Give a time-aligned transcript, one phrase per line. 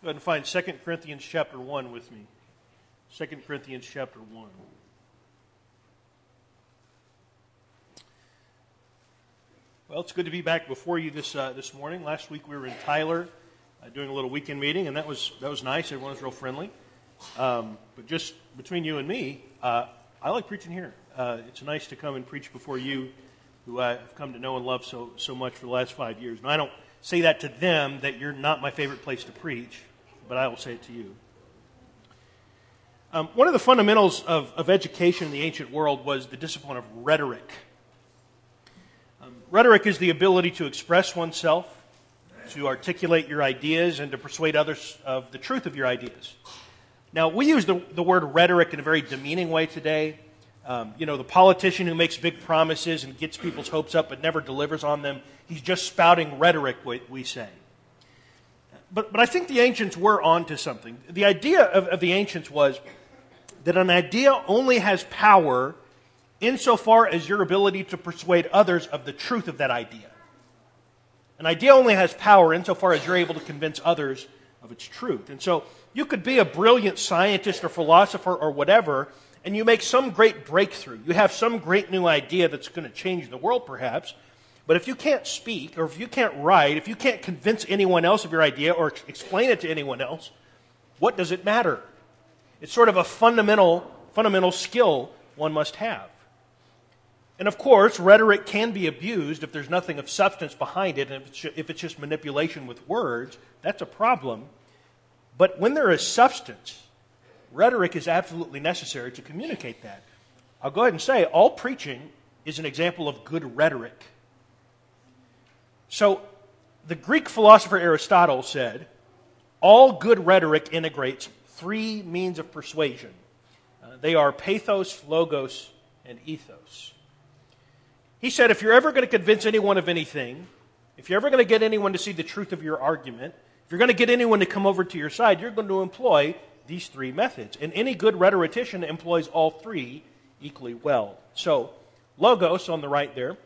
[0.00, 2.24] Go ahead and find 2 Corinthians chapter 1 with me.
[3.16, 4.48] 2 Corinthians chapter 1.
[9.88, 12.04] Well, it's good to be back before you this, uh, this morning.
[12.04, 13.28] Last week we were in Tyler
[13.82, 15.86] uh, doing a little weekend meeting, and that was, that was nice.
[15.90, 16.70] Everyone was real friendly.
[17.36, 19.86] Um, but just between you and me, uh,
[20.22, 20.94] I like preaching here.
[21.16, 23.08] Uh, it's nice to come and preach before you,
[23.66, 26.38] who I've come to know and love so, so much for the last five years.
[26.38, 26.70] And I don't
[27.00, 29.82] say that to them that you're not my favorite place to preach
[30.28, 31.16] but I will say it to you.
[33.12, 36.76] Um, one of the fundamentals of, of education in the ancient world was the discipline
[36.76, 37.50] of rhetoric.
[39.22, 41.74] Um, rhetoric is the ability to express oneself,
[42.50, 46.34] to articulate your ideas, and to persuade others of the truth of your ideas.
[47.14, 50.18] Now, we use the, the word rhetoric in a very demeaning way today.
[50.68, 54.22] Um, you know, the politician who makes big promises and gets people's hopes up but
[54.22, 57.48] never delivers on them, he's just spouting rhetoric, we, say.
[58.92, 60.98] But, but I think the ancients were onto something.
[61.08, 62.80] The idea of, of the ancients was
[63.64, 65.74] that an idea only has power
[66.38, 70.10] insofar as your ability to persuade others of the truth of that idea.
[71.38, 74.26] An idea only has power insofar as you're able to convince others
[74.62, 75.30] of its truth.
[75.30, 79.08] And so you could be a brilliant scientist or philosopher or whatever,
[79.44, 80.98] and you make some great breakthrough.
[81.06, 84.14] You have some great new idea that's going to change the world, perhaps,
[84.66, 88.04] but if you can't speak, or if you can't write, if you can't convince anyone
[88.04, 90.30] else of your idea or explain it to anyone else,
[90.98, 91.80] what does it matter?
[92.60, 96.10] It's sort of a fundamental, fundamental skill one must have.
[97.38, 101.22] And of course, rhetoric can be abused if there's nothing of substance behind it, and
[101.22, 104.46] if it's, if it's just manipulation with words, that's a problem.
[105.38, 106.82] But when there is substance,
[107.52, 110.02] rhetoric is absolutely necessary to communicate that.
[110.62, 112.10] I'll go ahead and say all preaching
[112.44, 114.04] is an example of good rhetoric.
[115.88, 116.22] So,
[116.86, 118.86] the Greek philosopher Aristotle said,
[119.60, 123.12] all good rhetoric integrates three means of persuasion.
[123.82, 125.70] Uh, they are pathos, logos,
[126.04, 126.92] and ethos.
[128.20, 130.46] He said, if you're ever going to convince anyone of anything,
[130.96, 133.72] if you're ever going to get anyone to see the truth of your argument, if
[133.72, 136.34] you're going to get anyone to come over to your side, you're going to employ
[136.68, 137.58] these three methods.
[137.60, 140.04] And any good rhetorician employs all three
[140.40, 141.18] equally well.
[141.34, 141.70] So,
[142.16, 143.36] logos on the right there.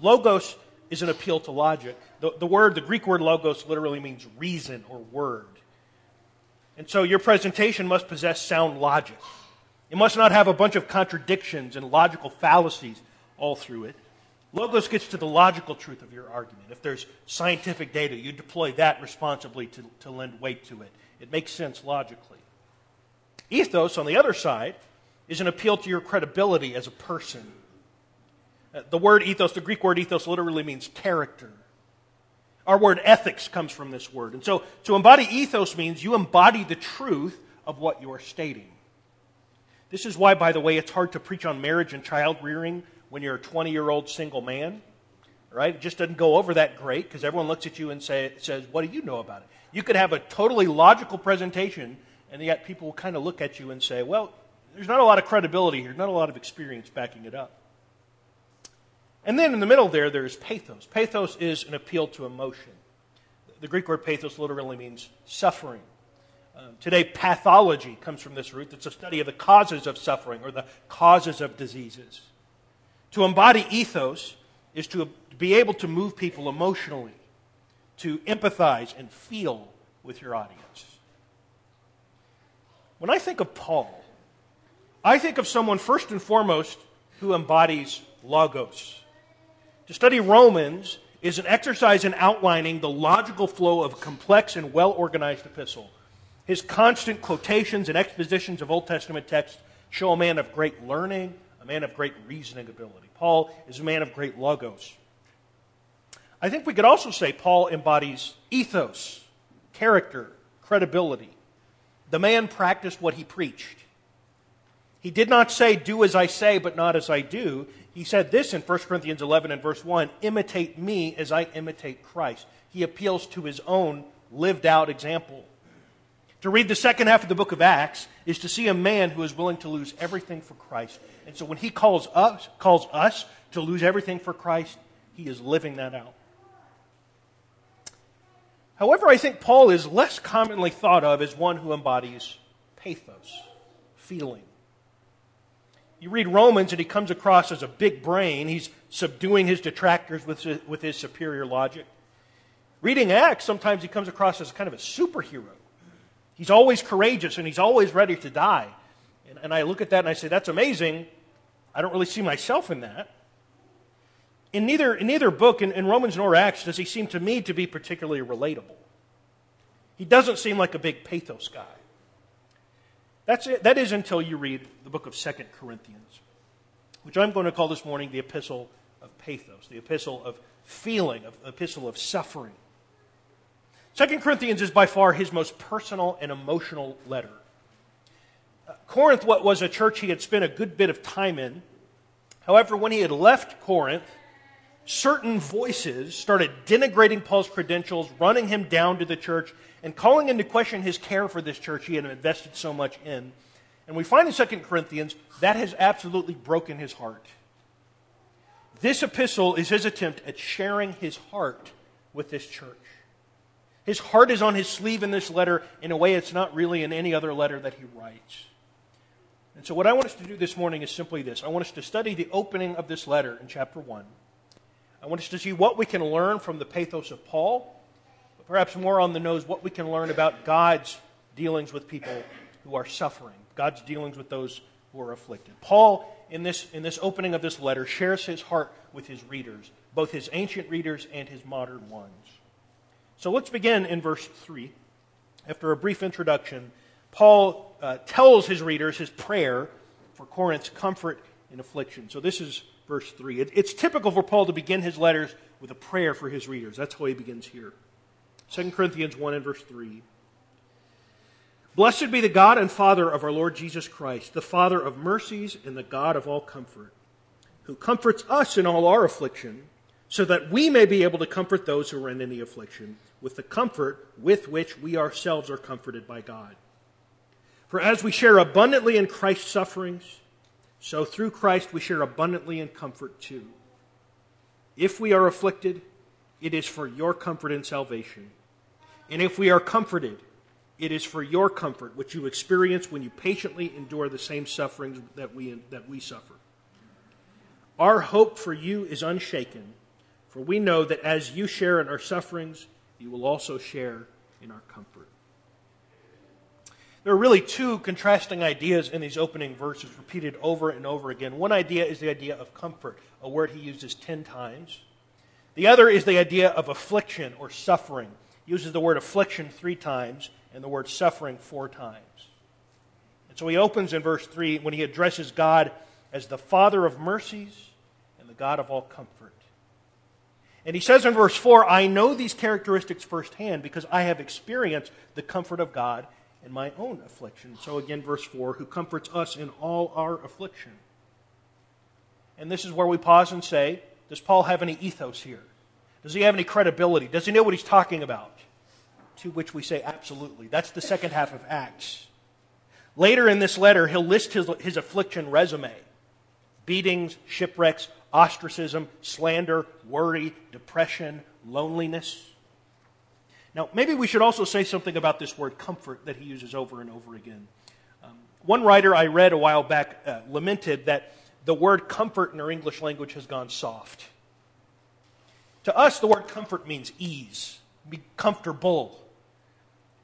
[0.00, 0.54] Logos
[0.90, 1.98] is an appeal to logic.
[2.20, 5.46] The, the word, the Greek word logos, literally means reason or word.
[6.78, 9.18] And so your presentation must possess sound logic.
[9.90, 13.00] It must not have a bunch of contradictions and logical fallacies
[13.38, 13.96] all through it.
[14.52, 16.66] Logos gets to the logical truth of your argument.
[16.70, 20.90] If there's scientific data, you deploy that responsibly to, to lend weight to it.
[21.20, 22.38] It makes sense logically.
[23.50, 24.74] Ethos, on the other side,
[25.28, 27.52] is an appeal to your credibility as a person
[28.76, 31.50] uh, the word ethos, the Greek word ethos, literally means character.
[32.66, 34.34] Our word ethics comes from this word.
[34.34, 38.68] And so to embody ethos means you embody the truth of what you're stating.
[39.90, 42.82] This is why, by the way, it's hard to preach on marriage and child rearing
[43.08, 44.82] when you're a 20 year old single man.
[45.50, 45.74] Right?
[45.74, 48.64] It just doesn't go over that great because everyone looks at you and say, says,
[48.70, 49.48] What do you know about it?
[49.76, 51.98] You could have a totally logical presentation,
[52.32, 54.32] and yet people will kind of look at you and say, Well,
[54.74, 57.60] there's not a lot of credibility here, not a lot of experience backing it up.
[59.26, 60.86] And then in the middle there, there's pathos.
[60.86, 62.72] Pathos is an appeal to emotion.
[63.60, 65.82] The Greek word pathos literally means suffering.
[66.56, 68.72] Um, today, pathology comes from this root.
[68.72, 72.22] It's a study of the causes of suffering or the causes of diseases.
[73.10, 74.36] To embody ethos
[74.74, 77.12] is to be able to move people emotionally,
[77.98, 79.68] to empathize and feel
[80.02, 80.86] with your audience.
[82.98, 84.02] When I think of Paul,
[85.04, 86.78] I think of someone first and foremost
[87.20, 89.00] who embodies logos.
[89.86, 94.72] To study Romans is an exercise in outlining the logical flow of a complex and
[94.72, 95.90] well organized epistle.
[96.44, 99.58] His constant quotations and expositions of Old Testament texts
[99.90, 103.08] show a man of great learning, a man of great reasoning ability.
[103.14, 104.92] Paul is a man of great logos.
[106.40, 109.24] I think we could also say Paul embodies ethos,
[109.72, 111.30] character, credibility.
[112.10, 113.78] The man practiced what he preached.
[115.00, 117.66] He did not say, Do as I say, but not as I do.
[117.94, 122.02] He said this in 1 Corinthians 11 and verse 1 Imitate me as I imitate
[122.02, 122.46] Christ.
[122.70, 125.44] He appeals to his own lived out example.
[126.42, 129.10] To read the second half of the book of Acts is to see a man
[129.10, 131.00] who is willing to lose everything for Christ.
[131.26, 134.76] And so when he calls us, calls us to lose everything for Christ,
[135.14, 136.12] he is living that out.
[138.76, 142.36] However, I think Paul is less commonly thought of as one who embodies
[142.76, 143.42] pathos,
[143.96, 144.42] feeling.
[145.98, 148.48] You read Romans and he comes across as a big brain.
[148.48, 151.86] He's subduing his detractors with his, with his superior logic.
[152.82, 155.56] Reading Acts, sometimes he comes across as kind of a superhero.
[156.34, 158.68] He's always courageous and he's always ready to die.
[159.28, 161.06] And, and I look at that and I say, that's amazing.
[161.74, 163.10] I don't really see myself in that.
[164.52, 167.42] In neither, in neither book, in, in Romans nor Acts, does he seem to me
[167.42, 168.76] to be particularly relatable.
[169.96, 171.64] He doesn't seem like a big pathos guy.
[173.24, 173.62] That's it.
[173.64, 176.20] That is until you read the book of Second Corinthians,
[177.02, 178.70] which I'm going to call this morning the epistle
[179.02, 182.52] of pathos, the epistle of feeling, of epistle of suffering.
[183.94, 187.30] Second Corinthians is by far his most personal and emotional letter.
[188.68, 191.62] Uh, Corinth what was a church he had spent a good bit of time in.
[192.40, 194.04] However, when he had left Corinth,
[194.86, 199.52] certain voices started denigrating Paul's credentials, running him down to the church,
[199.82, 203.32] and calling into question his care for this church he had invested so much in.
[203.86, 207.26] And we find in 2 Corinthians that has absolutely broken his heart.
[208.80, 211.72] This epistle is his attempt at sharing his heart
[212.12, 212.78] with this church.
[213.84, 216.82] His heart is on his sleeve in this letter in a way it's not really
[216.82, 218.46] in any other letter that he writes.
[219.54, 221.64] And so, what I want us to do this morning is simply this I want
[221.64, 224.04] us to study the opening of this letter in chapter 1.
[225.06, 227.72] I want us to see what we can learn from the pathos of Paul,
[228.36, 230.98] but perhaps more on the nose, what we can learn about God's
[231.36, 232.24] dealings with people
[232.64, 234.62] who are suffering, God's dealings with those
[234.92, 235.54] who are afflicted.
[235.60, 239.70] Paul, in this, in this opening of this letter, shares his heart with his readers,
[239.94, 242.10] both his ancient readers and his modern ones.
[243.16, 244.72] So let's begin in verse 3.
[245.48, 246.72] After a brief introduction,
[247.12, 249.68] Paul uh, tells his readers his prayer
[250.14, 252.10] for Corinth's comfort in affliction.
[252.10, 253.40] So this is verse 3.
[253.40, 256.76] It, it's typical for Paul to begin his letters with a prayer for his readers.
[256.76, 257.72] That's how he begins here.
[258.50, 260.02] 2 Corinthians 1 and verse 3.
[261.74, 265.58] Blessed be the God and Father of our Lord Jesus Christ, the Father of mercies
[265.64, 266.92] and the God of all comfort,
[267.64, 269.64] who comforts us in all our affliction,
[270.08, 273.36] so that we may be able to comfort those who are in any affliction with
[273.36, 276.56] the comfort with which we ourselves are comforted by God.
[277.68, 280.20] For as we share abundantly in Christ's sufferings,
[280.80, 283.46] so through Christ we share abundantly in comfort too.
[284.76, 285.82] If we are afflicted,
[286.40, 288.30] it is for your comfort and salvation.
[289.10, 290.18] And if we are comforted,
[290.78, 295.00] it is for your comfort, which you experience when you patiently endure the same sufferings
[295.14, 296.34] that we, that we suffer.
[297.78, 299.74] Our hope for you is unshaken,
[300.28, 302.66] for we know that as you share in our sufferings,
[302.98, 304.06] you will also share
[304.42, 305.08] in our comfort.
[307.06, 311.38] There are really two contrasting ideas in these opening verses repeated over and over again.
[311.38, 314.80] One idea is the idea of comfort, a word he uses 10 times.
[315.54, 318.08] The other is the idea of affliction or suffering.
[318.44, 322.26] He uses the word affliction three times and the word suffering four times.
[323.28, 325.70] And so he opens in verse 3 when he addresses God
[326.12, 327.70] as the Father of mercies
[328.18, 329.32] and the God of all comfort.
[330.64, 334.90] And he says in verse 4, I know these characteristics firsthand because I have experienced
[335.14, 336.08] the comfort of God
[336.46, 337.58] in my own affliction.
[337.60, 340.72] So again, verse 4, who comforts us in all our affliction.
[342.38, 345.42] And this is where we pause and say, does Paul have any ethos here?
[346.04, 347.08] Does he have any credibility?
[347.08, 348.38] Does he know what he's talking about?
[349.18, 350.46] To which we say, absolutely.
[350.46, 352.06] That's the second half of Acts.
[352.94, 355.72] Later in this letter, he'll list his, his affliction resume
[356.64, 362.30] beatings, shipwrecks, ostracism, slander, worry, depression, loneliness.
[363.56, 366.82] Now, maybe we should also say something about this word comfort that he uses over
[366.82, 367.48] and over again.
[368.04, 368.10] Um,
[368.42, 371.14] one writer I read a while back uh, lamented that
[371.46, 374.04] the word comfort in our English language has gone soft.
[375.64, 377.58] To us, the word comfort means ease,
[377.88, 379.00] be comfortable.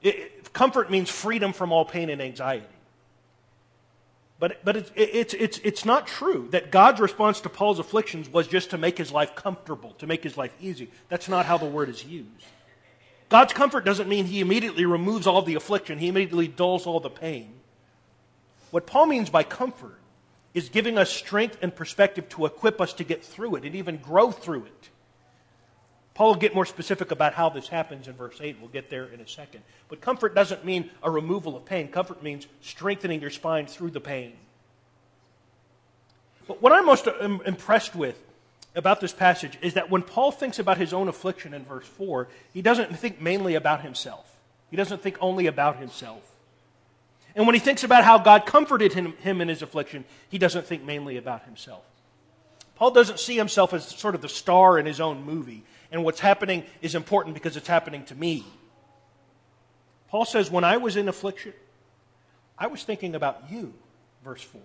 [0.01, 2.65] It, comfort means freedom from all pain and anxiety.
[4.39, 8.71] But, but it's, it's, it's not true that God's response to Paul's afflictions was just
[8.71, 10.91] to make his life comfortable, to make his life easy.
[11.11, 12.47] That's not how the word is used.
[13.33, 17.09] God's comfort doesn't mean he immediately removes all the affliction, he immediately dulls all the
[17.09, 17.55] pain.
[18.71, 19.99] What Paul means by comfort
[20.53, 23.97] is giving us strength and perspective to equip us to get through it and even
[23.97, 24.91] grow through it.
[26.13, 28.59] Paul will get more specific about how this happens in verse 8.
[28.61, 29.63] We'll get there in a second.
[29.89, 34.01] But comfort doesn't mean a removal of pain, comfort means strengthening your spine through the
[34.01, 34.35] pain.
[36.47, 37.07] But what I'm most
[37.47, 38.23] impressed with
[38.75, 42.29] about this passage is that when Paul thinks about his own affliction in verse 4,
[42.53, 44.39] he doesn't think mainly about himself.
[44.71, 46.23] He doesn't think only about himself.
[47.35, 50.67] And when he thinks about how God comforted him, him in his affliction, he doesn't
[50.67, 51.83] think mainly about himself.
[52.77, 56.21] Paul doesn't see himself as sort of the star in his own movie and what's
[56.21, 58.45] happening is important because it's happening to me.
[60.09, 61.53] Paul says, When I was in affliction,
[62.59, 63.75] I was thinking about you,
[64.25, 64.61] verse 4,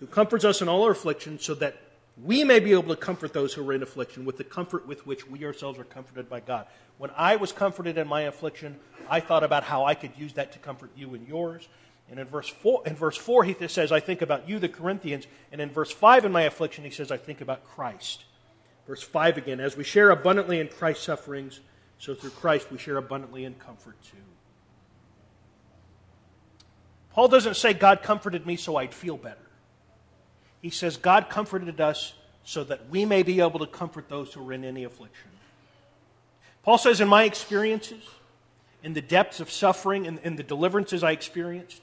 [0.00, 1.76] who comforts us in all our affliction so that
[2.22, 5.06] we may be able to comfort those who are in affliction with the comfort with
[5.06, 6.66] which we ourselves are comforted by God.
[6.98, 8.78] When I was comforted in my affliction,
[9.10, 11.68] I thought about how I could use that to comfort you in yours.
[12.08, 15.26] And in verse 4, in verse 4 he says, I think about you, the Corinthians.
[15.50, 18.24] And in verse 5, in my affliction, he says, I think about Christ.
[18.86, 21.60] Verse 5 again, as we share abundantly in Christ's sufferings,
[21.98, 24.18] so through Christ we share abundantly in comfort too.
[27.10, 29.43] Paul doesn't say God comforted me so I'd feel better.
[30.64, 34.48] He says God comforted us so that we may be able to comfort those who
[34.48, 35.28] are in any affliction.
[36.62, 38.02] Paul says, in my experiences,
[38.82, 41.82] in the depths of suffering and in the deliverances I experienced,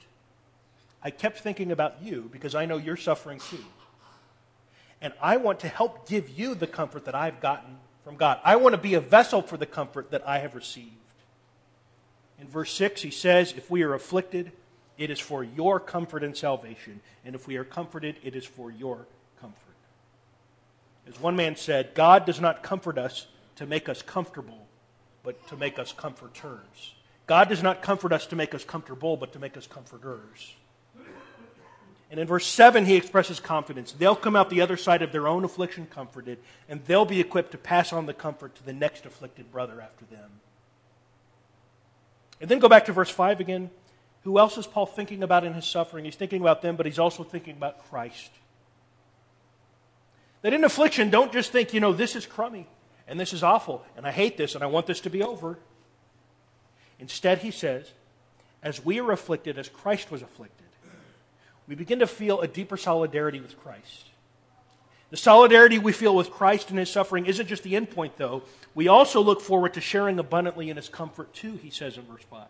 [1.00, 3.64] I kept thinking about you because I know you're suffering too.
[5.00, 8.40] And I want to help give you the comfort that I've gotten from God.
[8.42, 10.90] I want to be a vessel for the comfort that I have received.
[12.40, 14.50] In verse 6, he says, If we are afflicted,
[15.02, 17.00] it is for your comfort and salvation.
[17.24, 19.06] And if we are comforted, it is for your
[19.40, 19.58] comfort.
[21.08, 24.66] As one man said, God does not comfort us to make us comfortable,
[25.24, 26.94] but to make us comforters.
[27.26, 30.54] God does not comfort us to make us comfortable, but to make us comforters.
[32.08, 33.90] And in verse 7, he expresses confidence.
[33.90, 37.52] They'll come out the other side of their own affliction comforted, and they'll be equipped
[37.52, 40.30] to pass on the comfort to the next afflicted brother after them.
[42.40, 43.70] And then go back to verse 5 again.
[44.24, 46.04] Who else is Paul thinking about in his suffering?
[46.04, 48.30] He's thinking about them, but he's also thinking about Christ.
[50.42, 52.66] That in affliction, don't just think, you know, this is crummy
[53.08, 55.58] and this is awful and I hate this and I want this to be over.
[56.98, 57.90] Instead, he says,
[58.62, 60.66] as we are afflicted, as Christ was afflicted,
[61.66, 64.06] we begin to feel a deeper solidarity with Christ.
[65.10, 68.42] The solidarity we feel with Christ in his suffering isn't just the end point, though.
[68.74, 72.24] We also look forward to sharing abundantly in his comfort, too, he says in verse
[72.30, 72.46] 5.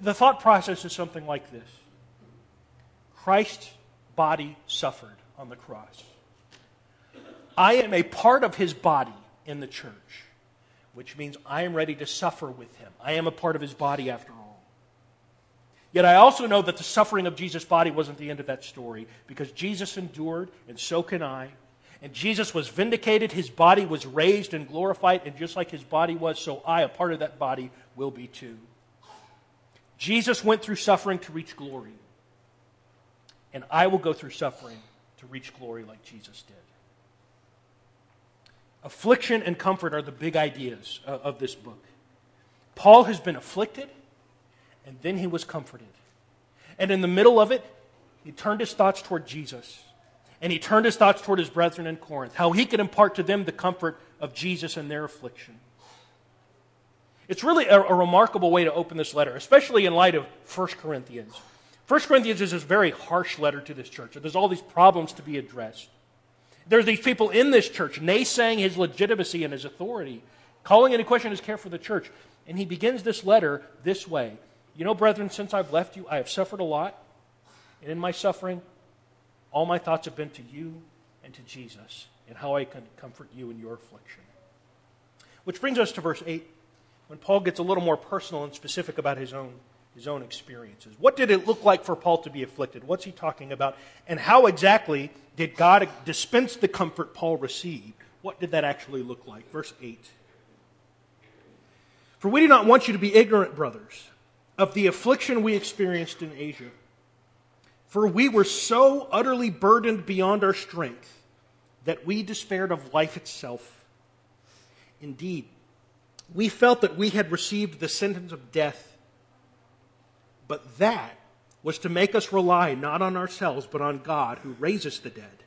[0.00, 1.68] The thought process is something like this
[3.16, 3.70] Christ's
[4.16, 6.02] body suffered on the cross.
[7.56, 9.14] I am a part of his body
[9.46, 10.24] in the church,
[10.92, 12.92] which means I am ready to suffer with him.
[13.00, 14.62] I am a part of his body after all.
[15.92, 18.64] Yet I also know that the suffering of Jesus' body wasn't the end of that
[18.64, 21.50] story because Jesus endured, and so can I.
[22.02, 26.16] And Jesus was vindicated, his body was raised and glorified, and just like his body
[26.16, 28.58] was, so I, a part of that body, will be too.
[30.04, 31.94] Jesus went through suffering to reach glory.
[33.54, 34.76] And I will go through suffering
[35.16, 36.56] to reach glory like Jesus did.
[38.82, 41.82] Affliction and comfort are the big ideas uh, of this book.
[42.74, 43.88] Paul has been afflicted,
[44.84, 45.88] and then he was comforted.
[46.78, 47.64] And in the middle of it,
[48.24, 49.84] he turned his thoughts toward Jesus.
[50.42, 53.22] And he turned his thoughts toward his brethren in Corinth, how he could impart to
[53.22, 55.60] them the comfort of Jesus in their affliction.
[57.28, 60.66] It's really a, a, remarkable way to open this letter, especially in light of 1
[60.80, 61.34] Corinthians.
[61.88, 64.14] 1 Corinthians is a very harsh letter to this church.
[64.14, 65.88] There's all these problems to be addressed.
[66.66, 70.22] There's these people in this church naysaying his legitimacy and his authority,
[70.62, 72.10] calling into question his care for the church.
[72.46, 74.36] And he begins this letter this way
[74.76, 76.98] You know, brethren, since I've left you, I have suffered a lot.
[77.82, 78.62] And in my suffering,
[79.50, 80.82] all my thoughts have been to you
[81.22, 84.22] and to Jesus and how I can comfort you in your affliction.
[85.44, 86.48] Which brings us to verse 8
[87.08, 89.52] when Paul gets a little more personal and specific about his own,
[89.94, 90.94] his own experiences.
[90.98, 92.84] What did it look like for Paul to be afflicted?
[92.84, 93.76] What's he talking about?
[94.06, 97.94] And how exactly did God dispense the comfort Paul received?
[98.22, 99.50] What did that actually look like?
[99.50, 99.98] Verse 8.
[102.18, 104.08] For we do not want you to be ignorant, brothers,
[104.56, 106.70] of the affliction we experienced in Asia.
[107.86, 111.22] For we were so utterly burdened beyond our strength
[111.84, 113.84] that we despaired of life itself.
[115.02, 115.44] Indeed,
[116.32, 118.96] we felt that we had received the sentence of death.
[120.46, 121.18] But that
[121.62, 125.44] was to make us rely not on ourselves, but on God who raises the dead.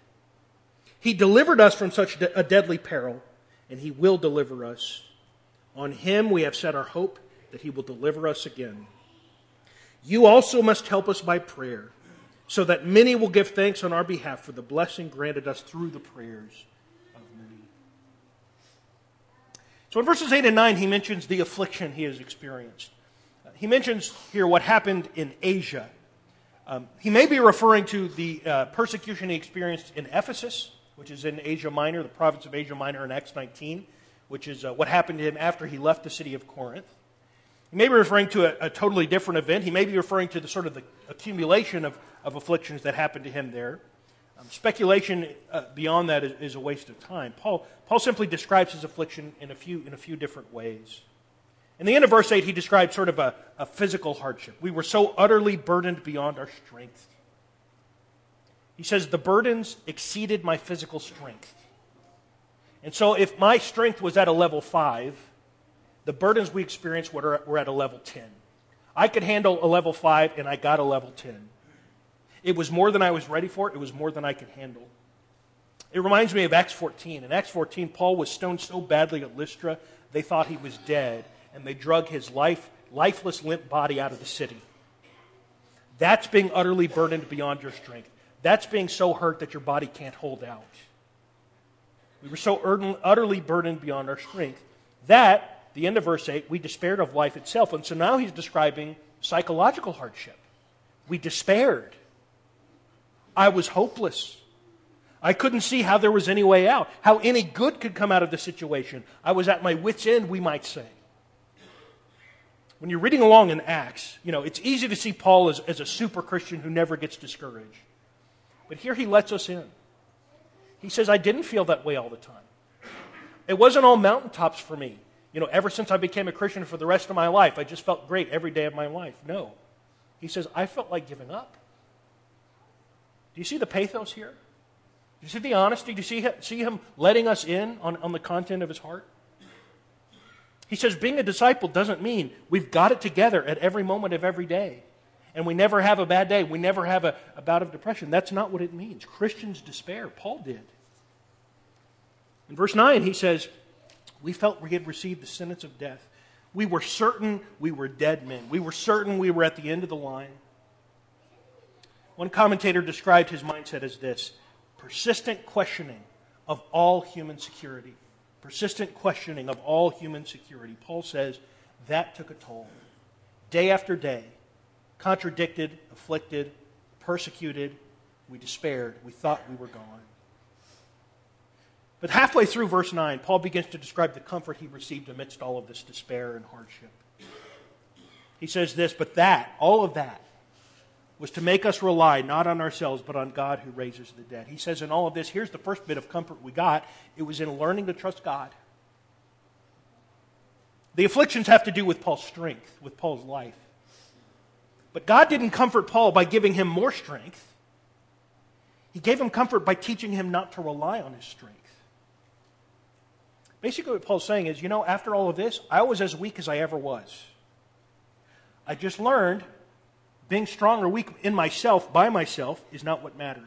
[1.00, 3.22] He delivered us from such a deadly peril,
[3.70, 5.04] and He will deliver us.
[5.76, 7.20] On Him we have set our hope
[7.52, 8.88] that He will deliver us again.
[10.04, 11.92] You also must help us by prayer,
[12.48, 15.90] so that many will give thanks on our behalf for the blessing granted us through
[15.90, 16.66] the prayers
[19.90, 22.92] So in verses 8 and 9, he mentions the affliction he has experienced.
[23.46, 25.90] Uh, he mentions here what happened in Asia.
[26.68, 31.24] Um, he may be referring to the uh, persecution he experienced in Ephesus, which is
[31.24, 33.88] in Asia Minor, the province of Asia Minor in Acts 19,
[34.28, 36.94] which is uh, what happened to him after he left the city of Corinth.
[37.72, 39.64] He may be referring to a, a, totally different event.
[39.64, 43.24] He may be referring to the sort of the accumulation of, of afflictions that happened
[43.26, 43.80] to him there.
[44.40, 47.34] Um, speculation uh, beyond that is, is, a waste of time.
[47.38, 51.02] Paul, Paul simply describes his affliction in a few, in a few different ways.
[51.80, 54.58] In the end of verse 8, he describes sort of a, a physical hardship.
[54.62, 57.08] We were so utterly burdened beyond our strength.
[58.76, 61.54] He says, The burdens exceeded my physical strength.
[62.84, 65.16] And so, if my strength was at a level five,
[66.06, 68.24] the burdens we experienced were, at a level 10.
[68.96, 71.50] I could handle a level five, and I got a level 10.
[72.48, 74.88] It was more than I was ready for, it was more than I could handle.
[75.92, 77.26] It reminds me of Acts 14.
[77.26, 79.78] In Acts 14, Paul was stoned so badly at Lystra,
[80.14, 84.20] they thought he was dead, and they drug his life, lifeless, limp body out of
[84.20, 84.62] the city.
[86.00, 88.10] That's being utterly burdened beyond your strength.
[88.44, 90.64] That's being so hurt that your body can't hold out.
[92.24, 92.62] We were so
[93.04, 94.64] utterly burdened beyond our strength.
[95.08, 97.74] That, the end of verse 8, we despaired of life itself.
[97.74, 100.38] And so now he's describing psychological hardship.
[101.10, 101.94] We despaired.
[103.38, 104.36] I was hopeless.
[105.22, 108.24] I couldn't see how there was any way out, how any good could come out
[108.24, 109.04] of the situation.
[109.24, 110.86] I was at my wits' end, we might say.
[112.80, 115.80] When you're reading along in Acts, you know, it's easy to see Paul as, as
[115.80, 117.80] a super Christian who never gets discouraged.
[118.68, 119.64] But here he lets us in.
[120.80, 122.36] He says, I didn't feel that way all the time.
[123.48, 125.00] It wasn't all mountaintops for me.
[125.32, 127.64] You know, ever since I became a Christian for the rest of my life, I
[127.64, 129.16] just felt great every day of my life.
[129.28, 129.54] No.
[130.20, 131.56] He says, I felt like giving up.
[133.38, 134.32] Do you see the pathos here?
[134.32, 135.94] Do you see the honesty?
[135.94, 139.08] Do you see, see him letting us in on, on the content of his heart?
[140.68, 144.24] He says, being a disciple doesn't mean we've got it together at every moment of
[144.24, 144.82] every day
[145.36, 146.44] and we never have a bad day.
[146.44, 148.10] We never have a, a bout of depression.
[148.10, 149.06] That's not what it means.
[149.06, 150.08] Christians despair.
[150.08, 150.64] Paul did.
[152.50, 153.48] In verse 9, he says,
[154.24, 156.08] We felt we had received the sentence of death.
[156.56, 158.50] We were certain we were dead men.
[158.50, 160.32] We were certain we were at the end of the line.
[162.18, 164.32] One commentator described his mindset as this
[164.80, 166.02] persistent questioning
[166.48, 167.94] of all human security.
[168.42, 170.76] Persistent questioning of all human security.
[170.82, 171.40] Paul says
[171.88, 172.68] that took a toll.
[173.52, 174.24] Day after day,
[174.98, 176.52] contradicted, afflicted,
[177.00, 177.76] persecuted.
[178.28, 178.96] We despaired.
[179.06, 180.02] We thought we were gone.
[182.02, 185.58] But halfway through verse 9, Paul begins to describe the comfort he received amidst all
[185.58, 186.90] of this despair and hardship.
[188.40, 190.22] He says this, but that, all of that,
[191.20, 194.48] was to make us rely not on ourselves, but on God who raises the dead.
[194.48, 197.24] He says in all of this, here's the first bit of comfort we got it
[197.24, 198.50] was in learning to trust God.
[200.96, 203.56] The afflictions have to do with Paul's strength, with Paul's life.
[204.94, 207.44] But God didn't comfort Paul by giving him more strength.
[208.94, 211.56] He gave him comfort by teaching him not to rely on his strength.
[213.62, 216.40] Basically, what Paul's saying is, you know, after all of this, I was as weak
[216.40, 217.26] as I ever was.
[218.66, 219.44] I just learned
[220.30, 223.44] being strong or weak in myself, by myself, is not what matters.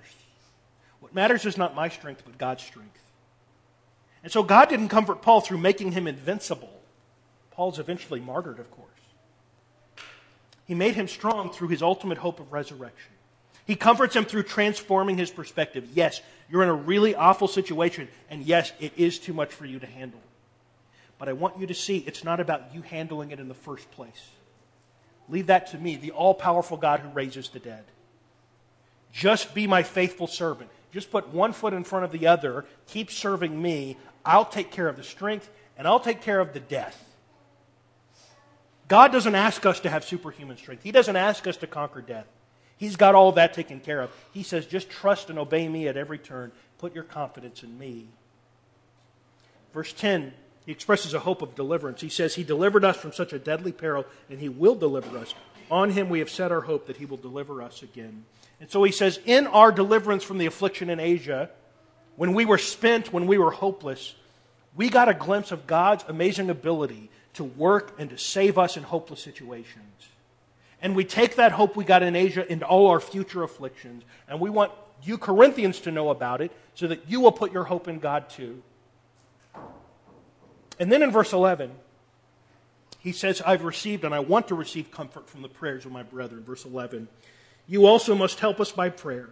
[1.01, 2.99] What matters is not my strength, but God's strength.
[4.23, 6.71] And so God didn't comfort Paul through making him invincible.
[7.51, 8.89] Paul's eventually martyred, of course.
[10.67, 13.13] He made him strong through his ultimate hope of resurrection.
[13.67, 15.89] He comforts him through transforming his perspective.
[15.95, 19.79] Yes, you're in a really awful situation, and yes, it is too much for you
[19.79, 20.21] to handle.
[21.19, 23.91] But I want you to see it's not about you handling it in the first
[23.91, 24.31] place.
[25.31, 27.85] Leave that to me, the all powerful God who raises the dead.
[29.13, 30.71] Just be my faithful servant.
[30.93, 32.65] Just put one foot in front of the other.
[32.89, 33.97] Keep serving me.
[34.25, 37.07] I'll take care of the strength, and I'll take care of the death.
[38.89, 40.83] God doesn't ask us to have superhuman strength.
[40.83, 42.27] He doesn't ask us to conquer death.
[42.77, 44.11] He's got all that taken care of.
[44.33, 46.51] He says, just trust and obey me at every turn.
[46.79, 48.09] Put your confidence in me.
[49.73, 50.33] Verse 10,
[50.71, 52.01] he expresses a hope of deliverance.
[52.01, 55.35] He says, He delivered us from such a deadly peril, and He will deliver us.
[55.69, 58.25] On Him we have set our hope that He will deliver us again.
[58.61, 61.51] And so he says, In our deliverance from the affliction in Asia,
[62.15, 64.15] when we were spent, when we were hopeless,
[64.77, 68.85] we got a glimpse of God's amazing ability to work and to save us in
[68.85, 70.09] hopeless situations.
[70.81, 74.39] And we take that hope we got in Asia into all our future afflictions, and
[74.39, 74.71] we want
[75.03, 78.31] you Corinthians to know about it so that you will put your hope in God
[78.31, 78.63] too.
[80.81, 81.71] And then in verse 11,
[82.99, 86.03] he says, I've received and I want to receive comfort from the prayers of my
[86.03, 86.43] brethren.
[86.43, 87.07] Verse 11,
[87.69, 89.29] you also must help us by prayer,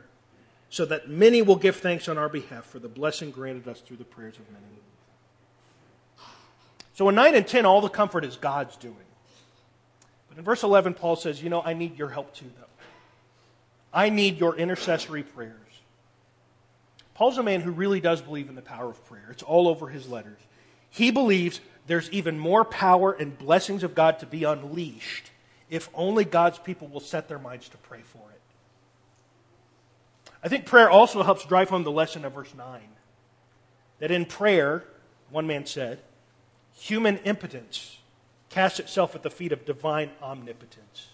[0.68, 3.96] so that many will give thanks on our behalf for the blessing granted us through
[3.96, 4.64] the prayers of many.
[6.92, 8.96] So in 9 and 10, all the comfort is God's doing.
[10.28, 12.66] But in verse 11, Paul says, You know, I need your help too, though.
[13.92, 15.54] I need your intercessory prayers.
[17.14, 19.28] Paul's a man who really does believe in the power of prayer.
[19.30, 20.38] It's all over his letters.
[20.90, 25.30] He believes there's even more power and blessings of God to be unleashed
[25.70, 28.40] if only God's people will set their minds to pray for it.
[30.42, 32.80] I think prayer also helps drive home the lesson of verse 9.
[33.98, 34.84] That in prayer,
[35.30, 36.00] one man said,
[36.74, 37.98] Human impotence
[38.48, 41.08] casts itself at the feet of divine omnipotence.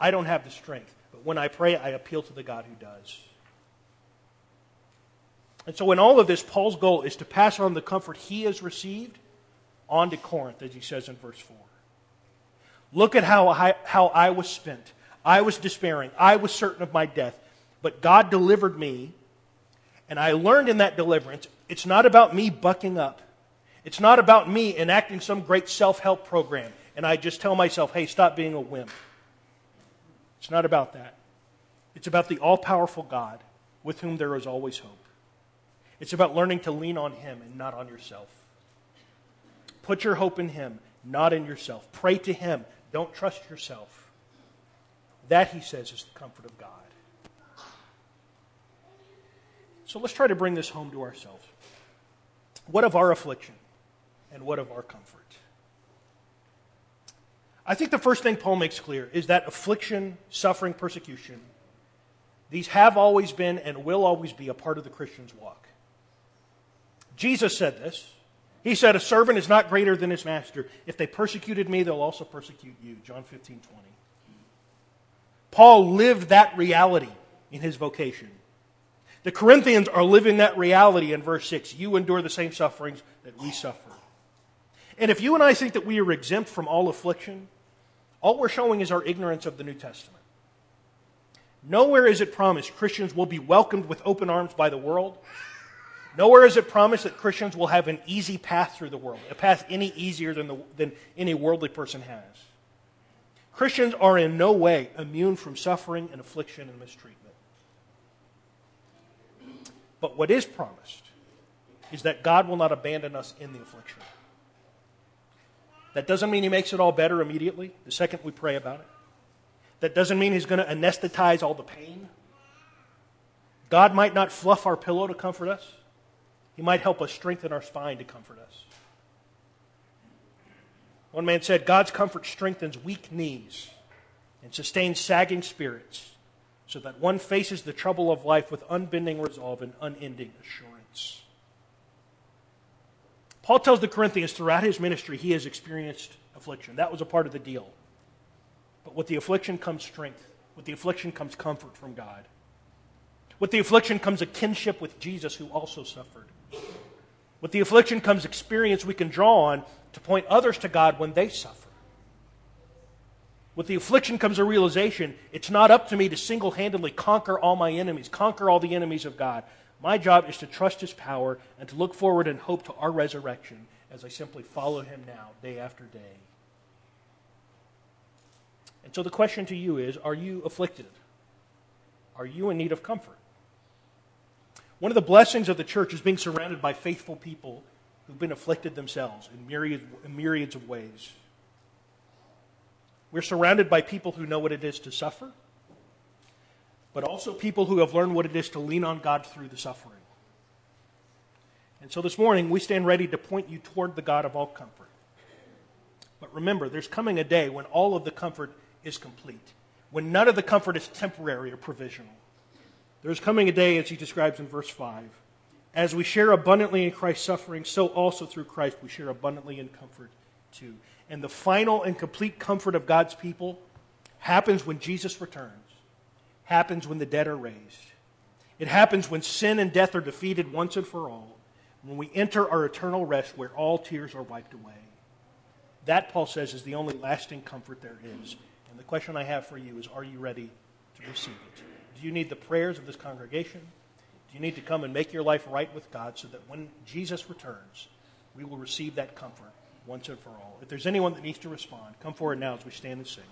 [0.00, 2.74] I don't have the strength, but when I pray, I appeal to the God who
[2.74, 3.18] does.
[5.66, 8.42] And so, in all of this, Paul's goal is to pass on the comfort he
[8.42, 9.18] has received
[9.88, 11.56] on to Corinth, as he says in verse 4.
[12.92, 14.92] Look at how I, how I was spent.
[15.24, 16.10] I was despairing.
[16.18, 17.36] I was certain of my death.
[17.82, 19.12] But God delivered me,
[20.08, 23.22] and I learned in that deliverance it's not about me bucking up.
[23.84, 27.92] It's not about me enacting some great self help program, and I just tell myself,
[27.92, 28.90] hey, stop being a wimp.
[30.38, 31.14] It's not about that.
[31.94, 33.40] It's about the all powerful God
[33.82, 35.05] with whom there is always hope.
[36.00, 38.28] It's about learning to lean on Him and not on yourself.
[39.82, 41.90] Put your hope in Him, not in yourself.
[41.92, 42.64] Pray to Him.
[42.92, 44.10] Don't trust yourself.
[45.28, 46.70] That, he says, is the comfort of God.
[49.86, 51.44] So let's try to bring this home to ourselves.
[52.66, 53.54] What of our affliction
[54.32, 55.22] and what of our comfort?
[57.64, 61.40] I think the first thing Paul makes clear is that affliction, suffering, persecution,
[62.50, 65.66] these have always been and will always be a part of the Christian's walk.
[67.16, 68.12] Jesus said this.
[68.62, 70.68] He said, A servant is not greater than his master.
[70.86, 72.96] If they persecuted me, they'll also persecute you.
[73.04, 73.82] John 15, 20.
[75.50, 77.08] Paul lived that reality
[77.50, 78.30] in his vocation.
[79.22, 81.74] The Corinthians are living that reality in verse 6.
[81.74, 83.90] You endure the same sufferings that we suffer.
[84.98, 87.48] And if you and I think that we are exempt from all affliction,
[88.20, 90.22] all we're showing is our ignorance of the New Testament.
[91.62, 95.18] Nowhere is it promised Christians will be welcomed with open arms by the world.
[96.16, 99.34] Nowhere is it promised that Christians will have an easy path through the world, a
[99.34, 102.22] path any easier than, the, than any worldly person has.
[103.52, 107.34] Christians are in no way immune from suffering and affliction and mistreatment.
[110.00, 111.04] But what is promised
[111.92, 114.02] is that God will not abandon us in the affliction.
[115.94, 118.86] That doesn't mean He makes it all better immediately, the second we pray about it.
[119.80, 122.08] That doesn't mean He's going to anesthetize all the pain.
[123.70, 125.72] God might not fluff our pillow to comfort us,
[126.56, 128.64] He might help us strengthen our spine to comfort us.
[131.12, 133.70] One man said, God's comfort strengthens weak knees
[134.42, 136.14] and sustains sagging spirits
[136.66, 141.22] so that one faces the trouble of life with unbending resolve and unending assurance.
[143.42, 146.76] Paul tells the Corinthians throughout his ministry he has experienced affliction.
[146.76, 147.68] That was a part of the deal.
[148.84, 150.26] But with the affliction comes strength.
[150.56, 152.24] With the affliction comes comfort from God.
[153.38, 156.26] With the affliction comes a kinship with Jesus who also suffered.
[157.40, 161.12] With the affliction comes experience we can draw on to point others to God when
[161.12, 161.68] they suffer.
[163.54, 167.38] With the affliction comes a realization it's not up to me to single handedly conquer
[167.38, 169.44] all my enemies, conquer all the enemies of God.
[169.82, 172.90] My job is to trust His power and to look forward and hope to our
[172.90, 176.18] resurrection as I simply follow Him now, day after day.
[178.84, 180.86] And so the question to you is Are you afflicted?
[182.16, 183.18] Are you in need of comfort?
[184.78, 187.64] One of the blessings of the church is being surrounded by faithful people
[188.06, 191.12] who've been afflicted themselves in, myriad, in myriads of ways.
[193.10, 195.32] We're surrounded by people who know what it is to suffer,
[196.92, 199.56] but also people who have learned what it is to lean on God through the
[199.56, 199.94] suffering.
[201.80, 204.46] And so this morning, we stand ready to point you toward the God of all
[204.46, 204.88] comfort.
[206.20, 208.52] But remember, there's coming a day when all of the comfort
[208.84, 209.52] is complete,
[209.90, 212.12] when none of the comfort is temporary or provisional.
[213.06, 215.04] There's coming a day, as he describes in verse 5,
[215.74, 219.68] as we share abundantly in Christ's suffering, so also through Christ we share abundantly in
[219.68, 220.10] comfort
[220.50, 220.74] too.
[221.08, 223.60] And the final and complete comfort of God's people
[224.18, 225.52] happens when Jesus returns,
[226.42, 227.92] happens when the dead are raised.
[228.58, 231.38] It happens when sin and death are defeated once and for all,
[231.84, 234.82] when we enter our eternal rest where all tears are wiped away.
[235.84, 238.34] That, Paul says, is the only lasting comfort there is.
[238.68, 240.50] And the question I have for you is are you ready
[240.96, 241.75] to receive it?
[242.00, 243.60] Do you need the prayers of this congregation?
[243.60, 246.68] Do you need to come and make your life right with God so that when
[246.84, 247.88] Jesus returns,
[248.36, 249.52] we will receive that comfort
[249.86, 250.58] once and for all?
[250.60, 253.24] If there's anyone that needs to respond, come forward now as we stand and sing.